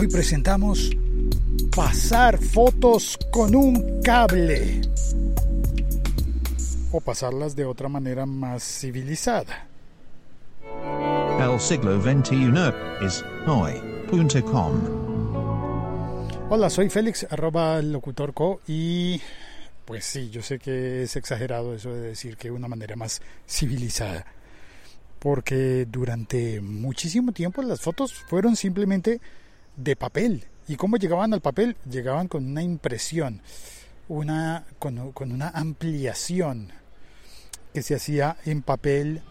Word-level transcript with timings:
Hoy 0.00 0.06
presentamos 0.06 0.92
pasar 1.74 2.38
fotos 2.38 3.18
con 3.32 3.56
un 3.56 4.00
cable 4.00 4.80
o 6.92 7.00
pasarlas 7.00 7.56
de 7.56 7.64
otra 7.64 7.88
manera 7.88 8.24
más 8.24 8.62
civilizada. 8.62 9.66
El 11.40 11.58
siglo 11.58 12.00
XXI 12.00 12.52
es 13.04 13.24
hoy.com. 13.48 14.72
Hola, 16.48 16.70
soy 16.70 16.90
Félix, 16.90 17.26
arroba 17.28 17.82
locutorco 17.82 18.60
y 18.68 19.20
pues 19.84 20.04
sí, 20.04 20.30
yo 20.30 20.42
sé 20.42 20.60
que 20.60 21.02
es 21.02 21.16
exagerado 21.16 21.74
eso 21.74 21.92
de 21.92 22.02
decir 22.02 22.36
que 22.36 22.52
una 22.52 22.68
manera 22.68 22.94
más 22.94 23.20
civilizada. 23.48 24.24
Porque 25.18 25.86
durante 25.90 26.60
muchísimo 26.60 27.32
tiempo 27.32 27.62
las 27.62 27.80
fotos 27.80 28.14
fueron 28.14 28.54
simplemente 28.54 29.20
de 29.78 29.96
papel. 29.96 30.44
¿Y 30.66 30.76
cómo 30.76 30.98
llegaban 30.98 31.32
al 31.32 31.40
papel? 31.40 31.76
Llegaban 31.90 32.28
con 32.28 32.44
una 32.44 32.62
impresión, 32.62 33.40
una, 34.08 34.66
con, 34.78 35.12
con 35.12 35.32
una 35.32 35.48
ampliación 35.48 36.70
que 37.72 37.82
se 37.82 37.94
hacía 37.94 38.36
en 38.44 38.62
papel 38.62 39.22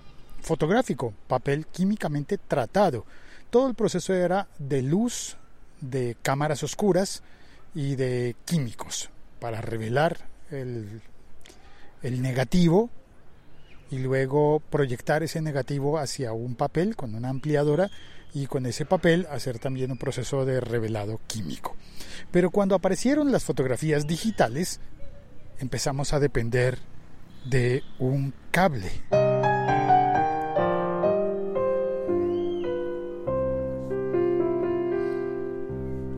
fotográfico, 0.41 1.13
papel 1.27 1.67
químicamente 1.67 2.37
tratado. 2.37 3.05
Todo 3.51 3.67
el 3.67 3.75
proceso 3.75 4.13
era 4.13 4.47
de 4.57 4.81
luz, 4.81 5.37
de 5.81 6.17
cámaras 6.21 6.63
oscuras 6.63 7.21
y 7.75 7.95
de 7.95 8.35
químicos 8.45 9.09
para 9.39 9.61
revelar 9.61 10.17
el, 10.49 11.01
el 12.01 12.21
negativo 12.21 12.89
y 13.91 13.99
luego 13.99 14.61
proyectar 14.69 15.23
ese 15.23 15.41
negativo 15.41 15.97
hacia 15.97 16.33
un 16.33 16.55
papel 16.55 16.95
con 16.95 17.15
una 17.15 17.29
ampliadora 17.29 17.89
y 18.41 18.45
con 18.45 18.67
ese 18.67 18.85
papel 18.85 19.27
hacer 19.31 19.57
también 19.57 19.89
un 19.89 19.97
proceso 19.97 20.45
de 20.45 20.59
revelado 20.61 21.19
químico. 21.25 21.75
Pero 22.31 22.51
cuando 22.51 22.75
aparecieron 22.75 23.31
las 23.31 23.43
fotografías 23.43 24.05
digitales, 24.05 24.79
empezamos 25.57 26.13
a 26.13 26.19
depender 26.19 26.77
de 27.45 27.83
un 27.97 28.33
cable. 28.51 28.91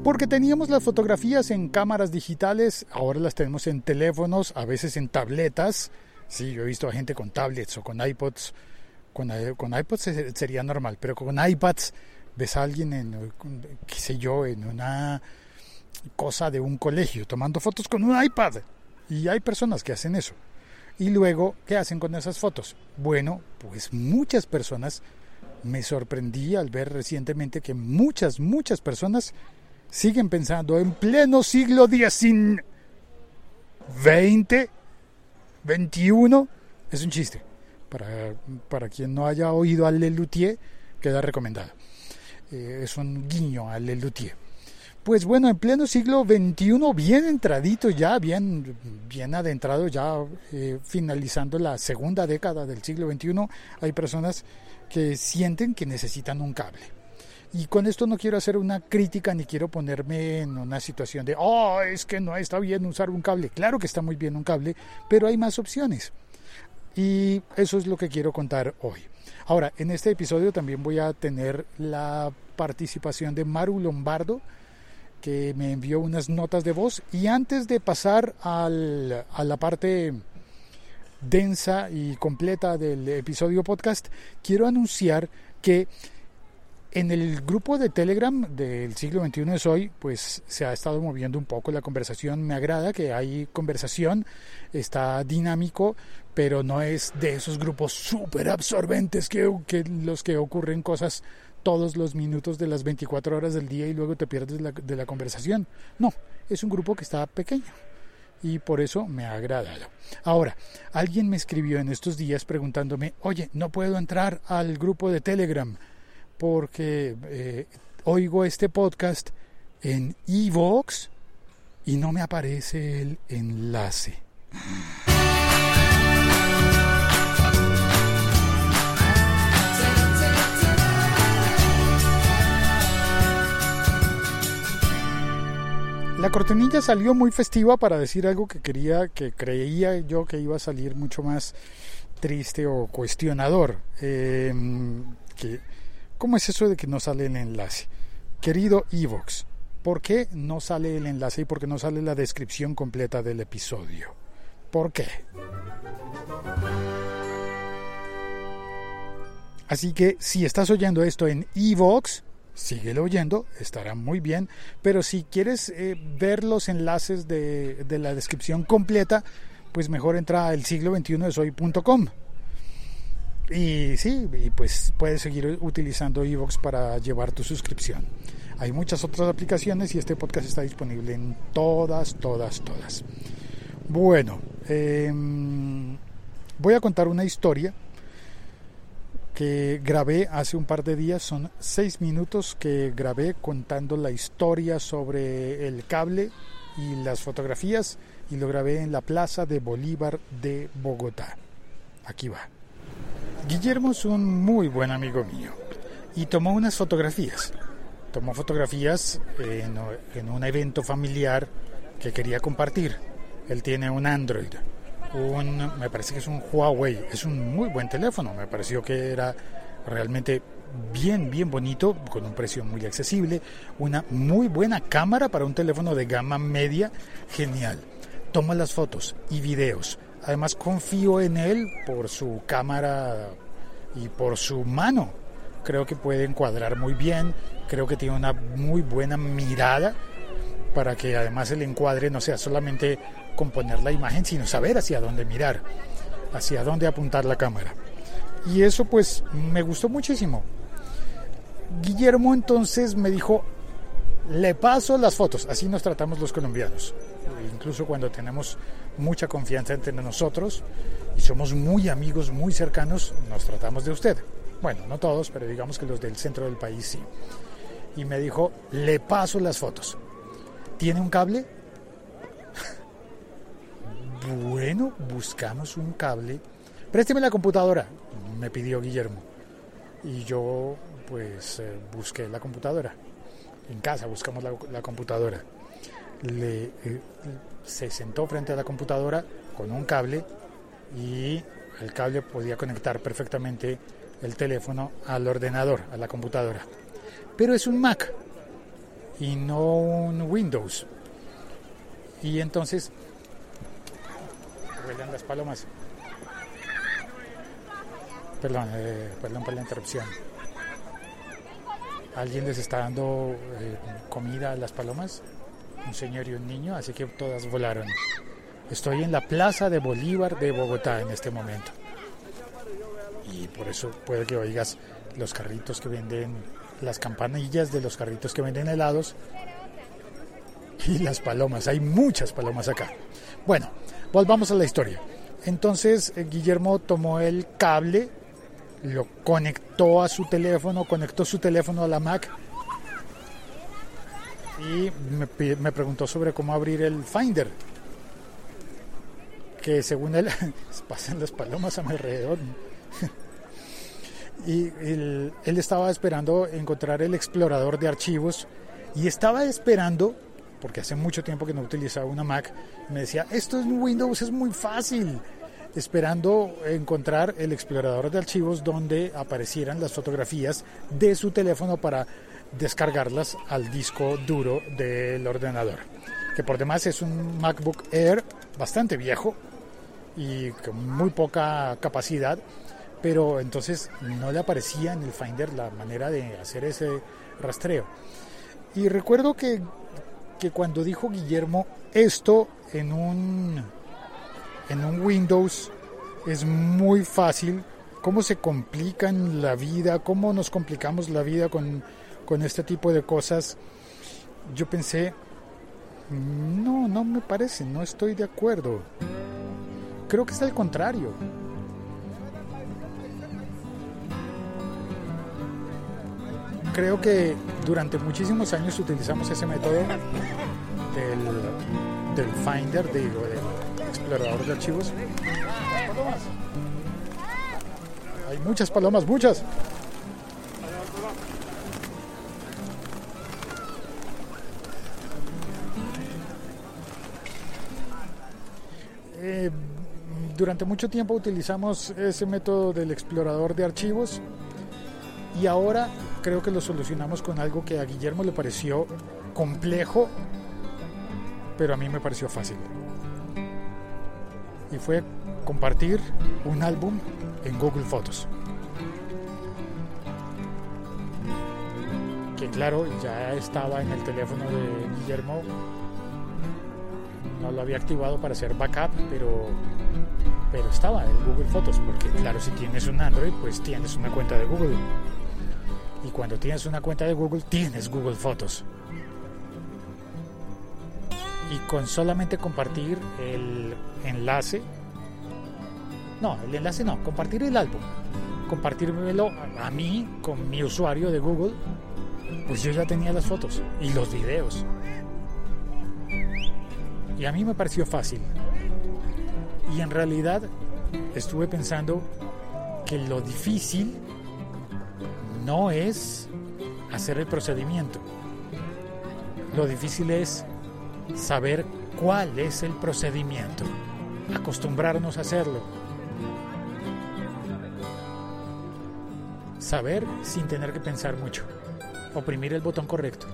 Porque 0.04 0.28
teníamos 0.28 0.70
las 0.70 0.84
fotografías 0.84 1.52
en 1.52 1.70
cámaras 1.70 2.12
digitales, 2.12 2.86
ahora 2.92 3.22
las 3.22 3.36
tenemos 3.36 3.66
en 3.68 3.82
teléfonos, 3.82 4.52
a 4.58 4.66
veces 4.66 4.98
en 4.98 5.08
tabletas. 5.08 5.92
Sí, 6.28 6.52
yo 6.52 6.64
he 6.64 6.66
visto 6.66 6.90
a 6.90 6.92
gente 6.92 7.16
con 7.16 7.30
tablets 7.32 7.78
o 7.78 7.82
con 7.82 8.06
iPods. 8.06 8.54
Con, 9.14 9.32
con 9.56 9.78
iPods 9.78 10.10
sería 10.36 10.64
normal, 10.64 10.98
pero 11.00 11.16
con 11.16 11.38
iPads 11.40 11.94
ves 12.36 12.56
a 12.56 12.64
alguien 12.64 12.94
en, 12.94 13.34
qué 13.86 13.96
sé 13.96 14.18
yo, 14.18 14.46
en 14.46 14.64
una 14.66 15.22
cosa 16.16 16.50
de 16.50 16.60
un 16.60 16.78
colegio 16.78 17.28
tomando 17.28 17.60
fotos 17.60 17.88
con 17.88 18.04
un 18.04 18.24
iPad. 18.24 18.56
Y 19.10 19.28
hay 19.28 19.40
personas 19.40 19.84
que 19.84 19.92
hacen 19.92 20.16
eso. 20.16 20.34
Y 20.98 21.10
luego, 21.10 21.56
¿qué 21.66 21.78
hacen 21.78 22.00
con 22.00 22.16
esas 22.16 22.38
fotos? 22.38 22.76
Bueno, 22.98 23.42
pues 23.58 23.94
muchas 23.94 24.46
personas, 24.46 25.02
me 25.64 25.84
sorprendí 25.84 26.56
al 26.56 26.70
ver 26.70 26.94
recientemente 26.94 27.62
que 27.62 27.74
muchas, 27.74 28.40
muchas 28.40 28.82
personas 28.82 29.34
siguen 29.90 30.30
pensando 30.30 30.78
en 30.80 30.92
pleno 30.92 31.44
siglo 31.44 31.88
XIX, 31.88 32.64
20, 34.04 34.70
21, 35.64 36.48
es 36.92 37.04
un 37.04 37.10
chiste. 37.10 37.49
Para, 37.90 38.36
para 38.70 38.90
quien 38.90 39.14
no 39.14 39.26
haya 39.26 39.52
oído 39.52 39.88
a 39.88 39.92
Lelutier, 39.92 40.58
queda 41.02 41.22
recomendado. 41.22 41.72
Eh, 42.52 42.82
es 42.84 42.98
un 42.98 43.28
guiño 43.28 43.70
a 43.70 43.80
Lelutier. 43.80 44.36
Pues 45.04 45.26
bueno, 45.26 45.50
en 45.50 45.58
pleno 45.58 45.88
siglo 45.88 46.24
XXI, 46.24 46.78
bien 46.94 47.26
entradito 47.26 47.90
ya, 47.90 48.20
bien, 48.20 48.76
bien 49.08 49.34
adentrado 49.34 49.88
ya, 49.88 50.18
eh, 50.52 50.78
finalizando 50.84 51.58
la 51.58 51.78
segunda 51.78 52.28
década 52.28 52.66
del 52.66 52.84
siglo 52.84 53.12
XXI, 53.12 53.48
hay 53.82 53.92
personas 53.92 54.44
que 54.90 55.16
sienten 55.16 55.74
que 55.74 55.86
necesitan 55.86 56.42
un 56.42 56.54
cable 56.54 57.00
y 57.54 57.66
con 57.66 57.88
esto 57.88 58.06
no 58.06 58.18
quiero 58.18 58.38
hacer 58.38 58.58
una 58.58 58.80
crítica 58.80 59.34
ni 59.34 59.46
quiero 59.46 59.68
ponerme 59.68 60.42
en 60.42 60.58
una 60.58 60.80
situación 60.80 61.26
de, 61.26 61.36
oh, 61.38 61.82
es 61.82 62.06
que 62.06 62.20
no 62.20 62.38
está 62.38 62.60
bien 62.60 62.86
usar 62.86 63.10
un 63.10 63.22
cable. 63.22 63.50
Claro 63.50 63.80
que 63.80 63.88
está 63.88 64.02
muy 64.02 64.16
bien 64.16 64.36
un 64.36 64.44
cable, 64.44 64.76
pero 65.10 65.28
hay 65.28 65.38
más 65.38 65.58
opciones. 65.58 66.14
Y 67.00 67.42
eso 67.56 67.78
es 67.78 67.88
lo 67.88 67.96
que 67.96 68.10
quiero 68.10 68.34
contar 68.34 68.74
hoy. 68.82 69.00
Ahora, 69.46 69.72
en 69.78 69.90
este 69.90 70.10
episodio 70.10 70.52
también 70.52 70.84
voy 70.84 71.00
a 71.00 71.14
tener 71.14 71.66
la 71.78 72.30
participación 72.58 73.34
de 73.34 73.46
Maru 73.46 73.80
Lombardo, 73.80 74.42
que 75.22 75.54
me 75.56 75.72
envió 75.72 76.02
unas 76.02 76.28
notas 76.28 76.66
de 76.66 76.74
voz. 76.74 77.02
Y 77.14 77.28
antes 77.28 77.70
de 77.70 77.80
pasar 77.80 78.36
a 78.42 78.68
la 78.68 79.58
parte 79.58 80.14
densa 81.22 81.90
y 81.90 82.18
completa 82.18 82.78
del 82.78 83.08
episodio 83.08 83.64
podcast, 83.64 84.10
quiero 84.44 84.68
anunciar 84.68 85.30
que 85.62 85.88
en 86.92 87.12
el 87.12 87.42
grupo 87.42 87.78
de 87.78 87.90
Telegram 87.90 88.56
del 88.56 88.96
siglo 88.96 89.24
XXI 89.24 89.54
es 89.54 89.66
hoy, 89.66 89.92
pues 90.00 90.42
se 90.48 90.66
ha 90.66 90.74
estado 90.74 91.02
moviendo 91.02 91.38
un 91.38 91.46
poco 91.46 91.72
la 91.72 91.82
conversación. 91.82 92.42
Me 92.42 92.56
agrada 92.56 92.94
que 92.94 93.14
hay 93.14 93.48
conversación, 93.54 94.26
está 94.74 95.24
dinámico, 95.24 95.96
pero 96.34 96.64
no 96.64 96.82
es 96.82 97.14
de 97.20 97.36
esos 97.36 97.60
grupos 97.60 97.94
súper 97.94 98.50
absorbentes 98.50 99.30
que, 99.30 99.52
los 100.04 100.24
que 100.24 100.38
ocurren 100.38 100.82
cosas 100.82 101.24
todos 101.62 101.96
los 101.96 102.16
minutos 102.16 102.58
de 102.58 102.68
las 102.68 102.84
24 102.84 103.38
horas 103.38 103.54
del 103.54 103.68
día 103.68 103.86
y 103.88 103.94
luego 103.94 104.16
te 104.16 104.28
pierdes 104.28 104.60
la, 104.60 104.72
de 104.72 104.96
la 104.96 105.06
conversación. 105.06 105.68
No, 106.00 106.12
es 106.50 106.64
un 106.64 106.70
grupo 106.70 106.96
que 106.96 107.04
está 107.04 107.26
pequeño 107.28 107.66
y 108.42 108.60
por 108.60 108.82
eso 108.82 109.06
me 109.06 109.26
ha 109.26 109.34
agradado. 109.34 109.86
Ahora, 110.24 110.56
alguien 110.94 111.30
me 111.30 111.38
escribió 111.38 111.80
en 111.80 111.90
estos 111.90 112.18
días 112.18 112.46
preguntándome, 112.46 113.14
oye, 113.22 113.50
no 113.54 113.70
puedo 113.70 113.98
entrar 113.98 114.42
al 114.48 114.78
grupo 114.78 115.12
de 115.12 115.22
Telegram 115.22 115.78
porque 116.40 117.16
eh, 117.26 117.66
oigo 118.06 118.46
este 118.46 118.70
podcast 118.70 119.32
en 119.84 120.16
Evox 120.26 121.10
y 121.86 121.98
no 121.98 122.14
me 122.14 122.22
aparece 122.22 123.02
el 123.02 123.20
enlace. 123.28 124.24
La 136.18 136.30
cortinilla 136.32 136.82
salió 136.82 137.14
muy 137.14 137.32
festiva 137.32 137.76
para 137.76 137.98
decir 137.98 138.28
algo 138.28 138.48
que 138.48 138.62
quería, 138.62 139.10
que 139.10 139.34
creía 139.34 140.00
yo 140.00 140.26
que 140.26 140.40
iba 140.40 140.56
a 140.56 140.60
salir 140.60 140.96
mucho 140.96 141.22
más 141.22 141.54
triste 142.22 142.66
o 142.66 142.88
cuestionador. 142.88 143.78
Eh, 144.02 144.54
que 145.36 145.60
¿Cómo 146.20 146.36
es 146.36 146.50
eso 146.50 146.68
de 146.68 146.76
que 146.76 146.86
no 146.86 147.00
sale 147.00 147.28
el 147.28 147.38
enlace? 147.38 147.88
Querido 148.42 148.86
Evox, 148.92 149.46
¿por 149.82 150.02
qué 150.02 150.28
no 150.34 150.60
sale 150.60 150.98
el 150.98 151.08
enlace 151.08 151.44
y 151.44 151.46
por 151.46 151.62
qué 151.62 151.66
no 151.66 151.80
sale 151.80 152.02
la 152.02 152.14
descripción 152.14 152.76
completa 152.76 153.24
del 153.24 153.40
episodio? 153.40 154.14
¿Por 154.70 154.92
qué? 154.92 155.08
Así 159.70 159.94
que 159.94 160.18
si 160.20 160.44
estás 160.44 160.70
oyendo 160.70 161.06
esto 161.06 161.26
en 161.26 161.48
Evox, 161.56 162.24
síguelo 162.54 163.04
oyendo, 163.04 163.46
estará 163.58 163.96
muy 163.96 164.20
bien. 164.20 164.50
Pero 164.82 165.04
si 165.04 165.24
quieres 165.24 165.70
eh, 165.70 165.96
ver 166.20 166.44
los 166.44 166.68
enlaces 166.68 167.30
de, 167.30 167.86
de, 167.86 167.98
la 167.98 168.14
descripción 168.14 168.64
completa, 168.64 169.24
pues 169.72 169.88
mejor 169.88 170.18
entra 170.18 170.50
al 170.50 170.66
siglo 170.66 170.92
21 170.92 171.28
de. 171.28 172.12
Y 173.50 173.98
sí, 173.98 174.28
y 174.34 174.50
pues 174.52 174.94
puedes 174.98 175.22
seguir 175.22 175.58
utilizando 175.62 176.24
Evox 176.24 176.58
para 176.58 176.98
llevar 177.00 177.32
tu 177.32 177.44
suscripción. 177.44 178.06
Hay 178.60 178.72
muchas 178.72 179.04
otras 179.04 179.28
aplicaciones 179.30 179.96
y 179.96 180.00
este 180.00 180.16
podcast 180.16 180.48
está 180.48 180.62
disponible 180.62 181.14
en 181.14 181.36
todas, 181.54 182.16
todas, 182.16 182.62
todas. 182.62 183.04
Bueno, 183.88 184.40
eh, 184.68 185.12
voy 186.60 186.74
a 186.74 186.80
contar 186.80 187.08
una 187.08 187.24
historia 187.24 187.74
que 189.34 189.82
grabé 189.84 190.28
hace 190.30 190.58
un 190.58 190.66
par 190.66 190.84
de 190.84 190.98
días. 190.98 191.24
Son 191.24 191.50
seis 191.60 192.02
minutos 192.02 192.56
que 192.60 192.92
grabé 192.94 193.34
contando 193.34 193.96
la 193.96 194.12
historia 194.12 194.78
sobre 194.80 195.66
el 195.68 195.86
cable 195.86 196.30
y 196.78 196.96
las 197.04 197.22
fotografías 197.22 197.98
y 198.30 198.36
lo 198.36 198.48
grabé 198.48 198.82
en 198.82 198.92
la 198.92 199.02
Plaza 199.02 199.46
de 199.46 199.60
Bolívar 199.60 200.20
de 200.42 200.70
Bogotá. 200.84 201.38
Aquí 202.06 202.28
va. 202.28 202.59
Guillermo 203.48 203.92
es 203.92 204.06
un 204.06 204.26
muy 204.44 204.68
buen 204.68 204.92
amigo 204.92 205.24
mío 205.24 205.52
y 206.16 206.26
tomó 206.26 206.54
unas 206.54 206.76
fotografías. 206.76 207.54
Tomó 208.12 208.34
fotografías 208.34 209.22
en, 209.40 210.30
un 210.30 210.44
evento 210.44 210.84
familiar 210.84 211.48
que 212.00 212.12
quería 212.12 212.40
compartir. 212.40 212.98
Él 213.48 213.64
tiene 213.64 213.90
un 213.90 214.06
Android, 214.06 214.54
un, 215.14 215.80
me 215.80 215.90
parece 215.90 216.14
que 216.14 216.20
es 216.20 216.28
un 216.28 216.42
Huawei, 216.52 217.06
es 217.12 217.26
un 217.26 217.56
muy 217.56 217.70
buen 217.70 217.90
teléfono, 217.90 218.34
me 218.34 218.46
pareció 218.46 218.82
que 218.82 219.12
era 219.12 219.36
realmente 219.88 220.42
bien, 220.94 221.32
bien 221.32 221.50
bonito, 221.50 221.96
con 222.12 222.26
un 222.26 222.34
precio 222.34 222.64
muy 222.64 222.86
accesible, 222.86 223.42
una 223.80 224.06
muy 224.12 224.48
buena 224.48 224.82
cámara 224.82 225.30
para 225.30 225.46
un 225.46 225.56
teléfono 225.56 225.96
de 225.96 226.06
gama 226.06 226.38
media, 226.38 226.92
genial. 227.30 227.80
Toma 228.32 228.54
las 228.54 228.74
fotos 228.74 229.16
y 229.32 229.42
videos. 229.42 229.98
Además 230.24 230.56
confío 230.56 231.22
en 231.22 231.38
él 231.38 231.68
por 231.86 232.10
su 232.10 232.42
cámara 232.46 233.30
y 233.96 234.10
por 234.10 234.38
su 234.38 234.64
mano. 234.64 235.10
Creo 235.64 235.86
que 235.86 235.96
puede 235.96 236.24
encuadrar 236.24 236.78
muy 236.78 236.94
bien, 236.94 237.34
creo 237.68 237.88
que 237.88 237.98
tiene 237.98 238.16
una 238.16 238.34
muy 238.34 238.82
buena 238.82 239.18
mirada 239.18 239.94
para 240.74 240.96
que 240.96 241.16
además 241.18 241.52
el 241.52 241.62
encuadre 241.62 242.10
no 242.10 242.22
sea 242.22 242.38
solamente 242.38 243.00
componer 243.36 243.82
la 243.82 243.92
imagen, 243.92 244.26
sino 244.26 244.46
saber 244.46 244.78
hacia 244.78 245.02
dónde 245.02 245.26
mirar, 245.26 245.62
hacia 246.34 246.64
dónde 246.64 246.88
apuntar 246.88 247.26
la 247.26 247.36
cámara. 247.36 247.74
Y 248.46 248.62
eso 248.62 248.86
pues 248.86 249.24
me 249.34 249.62
gustó 249.62 249.90
muchísimo. 249.90 250.44
Guillermo 251.82 252.34
entonces 252.34 252.96
me 252.96 253.10
dijo, 253.10 253.44
le 254.30 254.56
paso 254.56 254.98
las 254.98 255.16
fotos, 255.16 255.48
así 255.50 255.68
nos 255.68 255.84
tratamos 255.84 256.20
los 256.20 256.34
colombianos, 256.34 256.94
incluso 257.54 257.86
cuando 257.86 258.10
tenemos 258.10 258.58
mucha 259.00 259.28
confianza 259.28 259.74
entre 259.74 259.94
nosotros 259.94 260.64
y 261.18 261.22
somos 261.22 261.54
muy 261.54 261.90
amigos, 261.90 262.32
muy 262.32 262.54
cercanos, 262.54 263.14
nos 263.30 263.46
tratamos 263.46 263.86
de 263.86 263.92
usted. 263.92 264.18
Bueno, 264.62 264.86
no 264.88 264.98
todos, 264.98 265.32
pero 265.32 265.48
digamos 265.48 265.80
que 265.80 265.86
los 265.86 266.00
del 266.00 266.16
centro 266.16 266.46
del 266.46 266.58
país 266.58 266.86
sí. 266.86 267.00
Y 267.96 268.06
me 268.06 268.20
dijo, 268.20 268.52
le 268.72 269.00
paso 269.00 269.40
las 269.40 269.58
fotos. 269.58 269.98
¿Tiene 270.78 271.02
un 271.02 271.10
cable? 271.10 271.46
bueno, 274.44 274.94
buscamos 275.12 275.78
un 275.78 275.94
cable. 275.94 276.40
Présteme 276.92 277.20
la 277.20 277.30
computadora, 277.30 277.86
me 278.40 278.50
pidió 278.50 278.82
Guillermo. 278.82 279.22
Y 280.04 280.24
yo 280.24 280.76
pues 281.10 281.60
eh, 281.60 281.80
busqué 281.96 282.28
la 282.28 282.40
computadora. 282.40 282.94
En 283.70 283.80
casa 283.82 284.08
buscamos 284.08 284.44
la, 284.44 284.82
computadora. 284.82 285.42
Le, 286.24 286.64
eh, 286.64 287.02
se 287.64 287.90
sentó 287.90 288.28
frente 288.28 288.54
a 288.54 288.56
la 288.56 288.64
computadora 288.64 289.24
con 289.56 289.72
un 289.72 289.86
cable 289.86 290.24
y 290.98 291.42
el 291.82 291.94
cable 291.94 292.22
podía 292.22 292.58
conectar 292.58 293.00
perfectamente 293.00 293.78
el 294.22 294.36
teléfono 294.36 294.92
al 295.06 295.28
ordenador, 295.28 295.82
a 295.92 295.98
la 295.98 296.08
computadora. 296.08 296.62
Pero 297.38 297.54
es 297.54 297.68
un 297.68 297.80
Mac 297.80 298.12
y 299.20 299.36
no 299.36 299.78
un 299.78 300.22
Windows. 300.24 300.86
Y 302.22 302.40
entonces, 302.42 302.92
vuelan 304.86 305.12
las 305.12 305.24
palomas. 305.24 305.66
Perdón, 308.42 308.70
eh, 308.74 309.10
perdón 309.22 309.44
por 309.44 309.54
la 309.54 309.62
interrupción. 309.62 310.06
Alguien 312.16 312.46
les 312.46 312.58
está 312.58 312.80
dando 312.80 313.36
eh, 313.60 313.78
comida 314.10 314.52
a 314.52 314.56
las 314.56 314.72
palomas, 314.72 315.22
un 315.90 315.96
señor 315.96 316.28
y 316.28 316.36
un 316.36 316.46
niño, 316.46 316.76
así 316.76 316.94
que 316.94 317.06
todas 317.06 317.50
volaron. 317.50 317.88
Estoy 318.70 319.04
en 319.04 319.12
la 319.12 319.22
Plaza 319.22 319.72
de 319.72 319.80
Bolívar 319.80 320.40
de 320.40 320.52
Bogotá 320.52 321.02
en 321.02 321.10
este 321.10 321.32
momento. 321.32 321.72
Y 323.34 323.48
por 323.48 323.68
eso 323.68 323.90
puede 324.06 324.26
que 324.26 324.38
oigas 324.38 324.78
los 325.18 325.34
carritos 325.34 325.82
que 325.82 325.90
venden, 325.90 326.36
las 326.82 327.00
campanillas 327.00 327.72
de 327.72 327.82
los 327.82 327.98
carritos 327.98 328.34
que 328.34 328.44
venden 328.44 328.68
helados 328.68 329.16
y 330.88 331.00
las 331.00 331.20
palomas. 331.20 331.68
Hay 331.68 331.80
muchas 331.80 332.32
palomas 332.32 332.70
acá. 332.70 332.94
Bueno, 333.48 333.72
volvamos 334.14 334.52
a 334.52 334.56
la 334.56 334.66
historia. 334.66 335.02
Entonces 335.46 336.14
eh, 336.16 336.28
Guillermo 336.30 336.78
tomó 336.78 337.20
el 337.20 337.48
cable 337.58 338.10
lo 338.84 339.08
conectó 339.24 340.02
a 340.02 340.08
su 340.08 340.26
teléfono, 340.26 340.86
conectó 340.86 341.26
su 341.26 341.40
teléfono 341.40 341.84
a 341.84 341.88
la 341.88 342.00
Mac 342.00 342.30
y 344.60 344.92
me, 345.60 345.72
preguntó 345.72 346.08
sobre 346.08 346.34
cómo 346.34 346.54
abrir 346.54 346.82
el 346.82 347.04
Finder. 347.04 347.48
Que 349.62 349.84
según 349.84 350.16
él, 350.16 350.30
pasan 350.88 351.20
las 351.20 351.32
palomas 351.32 351.78
a 351.78 351.84
mi 351.84 351.92
alrededor. 351.92 352.38
y 354.48 354.68
él, 354.82 355.34
él 355.44 355.58
estaba 355.58 355.90
esperando 355.92 356.48
encontrar 356.48 357.02
el 357.02 357.14
explorador 357.14 357.80
de 357.80 357.88
archivos 357.88 358.48
y 358.96 359.08
estaba 359.08 359.46
esperando, 359.46 360.16
porque 360.62 360.82
hace 360.82 360.96
mucho 360.96 361.24
tiempo 361.24 361.46
que 361.46 361.54
no 361.54 361.62
utilizaba 361.62 362.06
una 362.06 362.24
Mac, 362.24 362.52
me 362.90 363.02
decía, 363.02 363.26
esto 363.32 363.60
en 363.60 363.82
Windows 363.82 364.22
es 364.22 364.32
muy 364.32 364.52
fácil 364.52 365.20
esperando 365.76 366.56
encontrar 366.66 367.36
el 367.38 367.52
explorador 367.52 368.10
de 368.10 368.18
archivos 368.18 368.64
donde 368.64 369.12
aparecieran 369.16 369.80
las 369.80 369.94
fotografías 369.94 370.66
de 370.90 371.16
su 371.16 371.32
teléfono 371.32 371.78
para 371.78 372.08
descargarlas 372.58 373.38
al 373.48 373.72
disco 373.72 374.18
duro 374.18 374.62
del 374.78 375.26
ordenador, 375.28 375.80
que 376.36 376.44
por 376.44 376.58
demás 376.58 376.88
es 376.88 377.02
un 377.02 377.40
MacBook 377.40 377.84
Air 377.92 378.24
bastante 378.58 378.98
viejo 378.98 379.36
y 380.18 380.52
con 380.52 380.90
muy 380.90 381.12
poca 381.12 381.78
capacidad, 381.80 382.40
pero 383.02 383.40
entonces 383.40 383.90
no 384.02 384.32
le 384.32 384.40
aparecía 384.40 384.94
en 384.94 385.04
el 385.04 385.12
Finder 385.12 385.54
la 385.54 385.70
manera 385.70 386.10
de 386.10 386.38
hacer 386.38 386.66
ese 386.66 387.02
rastreo. 387.40 387.86
Y 388.76 388.90
recuerdo 388.90 389.34
que, 389.34 389.62
que 390.40 390.52
cuando 390.52 390.84
dijo 390.84 391.10
Guillermo 391.10 391.66
esto 391.94 392.48
en 392.74 392.92
un 392.92 393.64
en 394.70 394.86
un 394.86 395.02
Windows 395.02 395.72
es 396.28 396.46
muy 396.46 397.04
fácil, 397.04 397.64
cómo 398.02 398.22
se 398.22 398.36
complican 398.36 399.42
la 399.42 399.56
vida, 399.56 400.00
cómo 400.00 400.32
nos 400.32 400.50
complicamos 400.50 401.10
la 401.10 401.24
vida 401.24 401.50
con, 401.50 401.84
este 402.38 402.64
tipo 402.64 402.94
de 402.94 403.02
cosas. 403.04 403.58
Yo 404.56 404.70
pensé, 404.70 405.14
no, 406.10 406.88
no 406.88 407.04
me 407.04 407.22
parece, 407.22 407.66
no 407.66 407.82
estoy 407.82 408.16
de 408.16 408.24
acuerdo. 408.24 408.82
Creo 410.08 410.26
que 410.26 410.34
es 410.34 410.42
al 410.42 410.54
contrario. 410.54 411.12
Creo 416.74 417.02
que 417.02 417.36
durante 417.66 417.98
muchísimos 417.98 418.54
años 418.54 418.80
utilizamos 418.80 419.30
ese 419.30 419.46
método 419.46 419.74
del, 419.74 419.86
del 422.16 422.32
Finder, 422.44 422.92
digo, 422.94 423.22
del 423.22 423.88
explorador 423.88 424.46
de 424.46 424.54
archivos. 424.54 424.94
Hay 428.30 428.38
muchas 428.40 428.70
palomas, 428.70 429.06
muchas. 429.06 429.44
Eh, 439.30 439.52
durante 440.36 440.66
mucho 440.66 440.90
tiempo 440.90 441.14
utilizamos 441.14 441.92
ese 441.92 442.26
método 442.26 442.74
del 442.74 442.90
explorador 442.90 443.54
de 443.54 443.64
archivos 443.64 444.22
y 445.40 445.46
ahora 445.46 445.88
creo 446.24 446.42
que 446.42 446.50
lo 446.50 446.62
solucionamos 446.62 447.22
con 447.22 447.38
algo 447.38 447.64
que 447.64 447.80
a 447.80 447.86
Guillermo 447.86 448.24
le 448.24 448.32
pareció 448.32 448.88
complejo, 449.36 450.10
pero 451.60 451.76
a 451.76 451.78
mí 451.78 451.90
me 451.90 452.00
pareció 452.00 452.28
fácil 452.28 452.58
y 454.72 454.78
fue 454.78 455.04
compartir 455.46 456.00
un 456.46 456.64
álbum 456.64 456.98
en 457.46 457.60
Google 457.60 457.84
Fotos. 457.84 458.28
Que 462.36 462.50
claro, 462.50 462.88
ya 463.04 463.34
estaba 463.34 463.84
en 463.84 463.92
el 463.92 464.04
teléfono 464.04 464.46
de 464.46 465.00
Guillermo. 465.02 465.42
Lo 467.52 467.62
había 467.62 467.78
activado 467.78 468.20
para 468.20 468.34
hacer 468.34 468.54
backup, 468.54 468.92
pero, 469.10 469.48
pero 470.52 470.70
estaba 470.70 471.04
en 471.04 471.26
Google 471.26 471.46
Fotos, 471.46 471.80
porque 471.86 472.10
claro, 472.20 472.40
si 472.40 472.52
tienes 472.52 472.88
un 472.88 473.02
Android, 473.02 473.34
pues 473.42 473.62
tienes 473.62 473.96
una 473.96 474.10
cuenta 474.10 474.38
de 474.38 474.46
Google. 474.46 474.76
Y 476.04 476.10
cuando 476.10 476.38
tienes 476.38 476.66
una 476.66 476.82
cuenta 476.82 477.06
de 477.06 477.14
Google, 477.14 477.42
tienes 477.50 477.90
Google 477.90 478.16
Fotos 478.16 478.64
y 481.52 481.58
con 481.68 481.88
solamente 481.88 482.38
compartir 482.38 482.98
el 483.20 483.74
enlace, 484.04 484.62
no, 486.22 486.38
el 486.44 486.54
enlace 486.54 486.84
no, 486.84 487.04
compartir 487.04 487.44
el 487.44 487.58
álbum, 487.58 487.82
compartírmelo 488.48 489.32
a 489.60 489.72
mí 489.72 490.08
con 490.22 490.50
mi 490.50 490.64
usuario 490.64 491.12
de 491.12 491.20
Google, 491.20 491.54
pues 492.48 492.62
yo 492.62 492.72
ya 492.72 492.86
tenía 492.86 493.12
las 493.14 493.26
fotos 493.26 493.62
y 493.82 493.92
los 493.94 494.12
videos. 494.14 494.66
Y 497.20 497.26
a 497.26 497.32
mí 497.32 497.44
me 497.44 497.54
pareció 497.54 497.86
fácil. 497.86 498.22
Y 499.76 499.82
en 499.82 499.92
realidad 499.92 500.42
estuve 501.14 501.48
pensando 501.48 502.02
que 502.86 502.98
lo 502.98 503.22
difícil 503.22 503.98
no 505.46 505.70
es 505.70 506.28
hacer 506.92 507.20
el 507.20 507.28
procedimiento. 507.28 508.00
Lo 509.56 509.68
difícil 509.68 510.10
es 510.12 510.46
saber 511.16 511.66
cuál 512.00 512.40
es 512.40 512.64
el 512.64 512.72
procedimiento, 512.72 513.66
acostumbrarnos 514.34 515.18
a 515.18 515.22
hacerlo. 515.22 515.62
saber 519.70 520.04
sin 520.24 520.48
tener 520.48 520.74
que 520.74 520.80
pensar 520.80 521.16
mucho. 521.16 521.44
Oprimir 522.16 522.54
el 522.56 522.62
botón 522.62 522.88
correcto. 522.88 523.28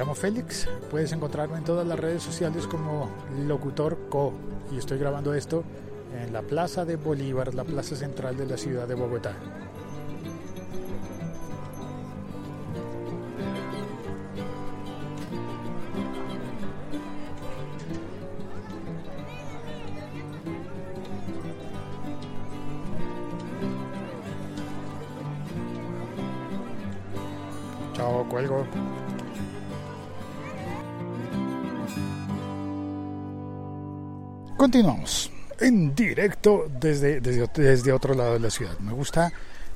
Llamo 0.00 0.14
Félix, 0.14 0.66
puedes 0.90 1.12
encontrarme 1.12 1.58
en 1.58 1.64
todas 1.64 1.86
las 1.86 1.98
redes 1.98 2.22
sociales 2.22 2.66
como 2.66 3.10
Locutor 3.46 4.08
Co 4.08 4.32
y 4.72 4.78
estoy 4.78 4.98
grabando 4.98 5.34
esto 5.34 5.62
en 6.18 6.32
la 6.32 6.40
Plaza 6.40 6.86
de 6.86 6.96
Bolívar, 6.96 7.54
la 7.54 7.64
plaza 7.64 7.94
central 7.94 8.34
de 8.38 8.46
la 8.46 8.56
ciudad 8.56 8.88
de 8.88 8.94
Bogotá. 8.94 9.34
Continuamos 34.70 35.32
en 35.58 35.96
directo 35.96 36.70
desde, 36.80 37.20
desde, 37.20 37.48
desde, 37.52 37.92
otro 37.92 38.14
lado 38.14 38.34
de 38.34 38.38
la 38.38 38.50
ciudad. 38.50 38.78
Me 38.78 38.92
gusta 38.92 39.32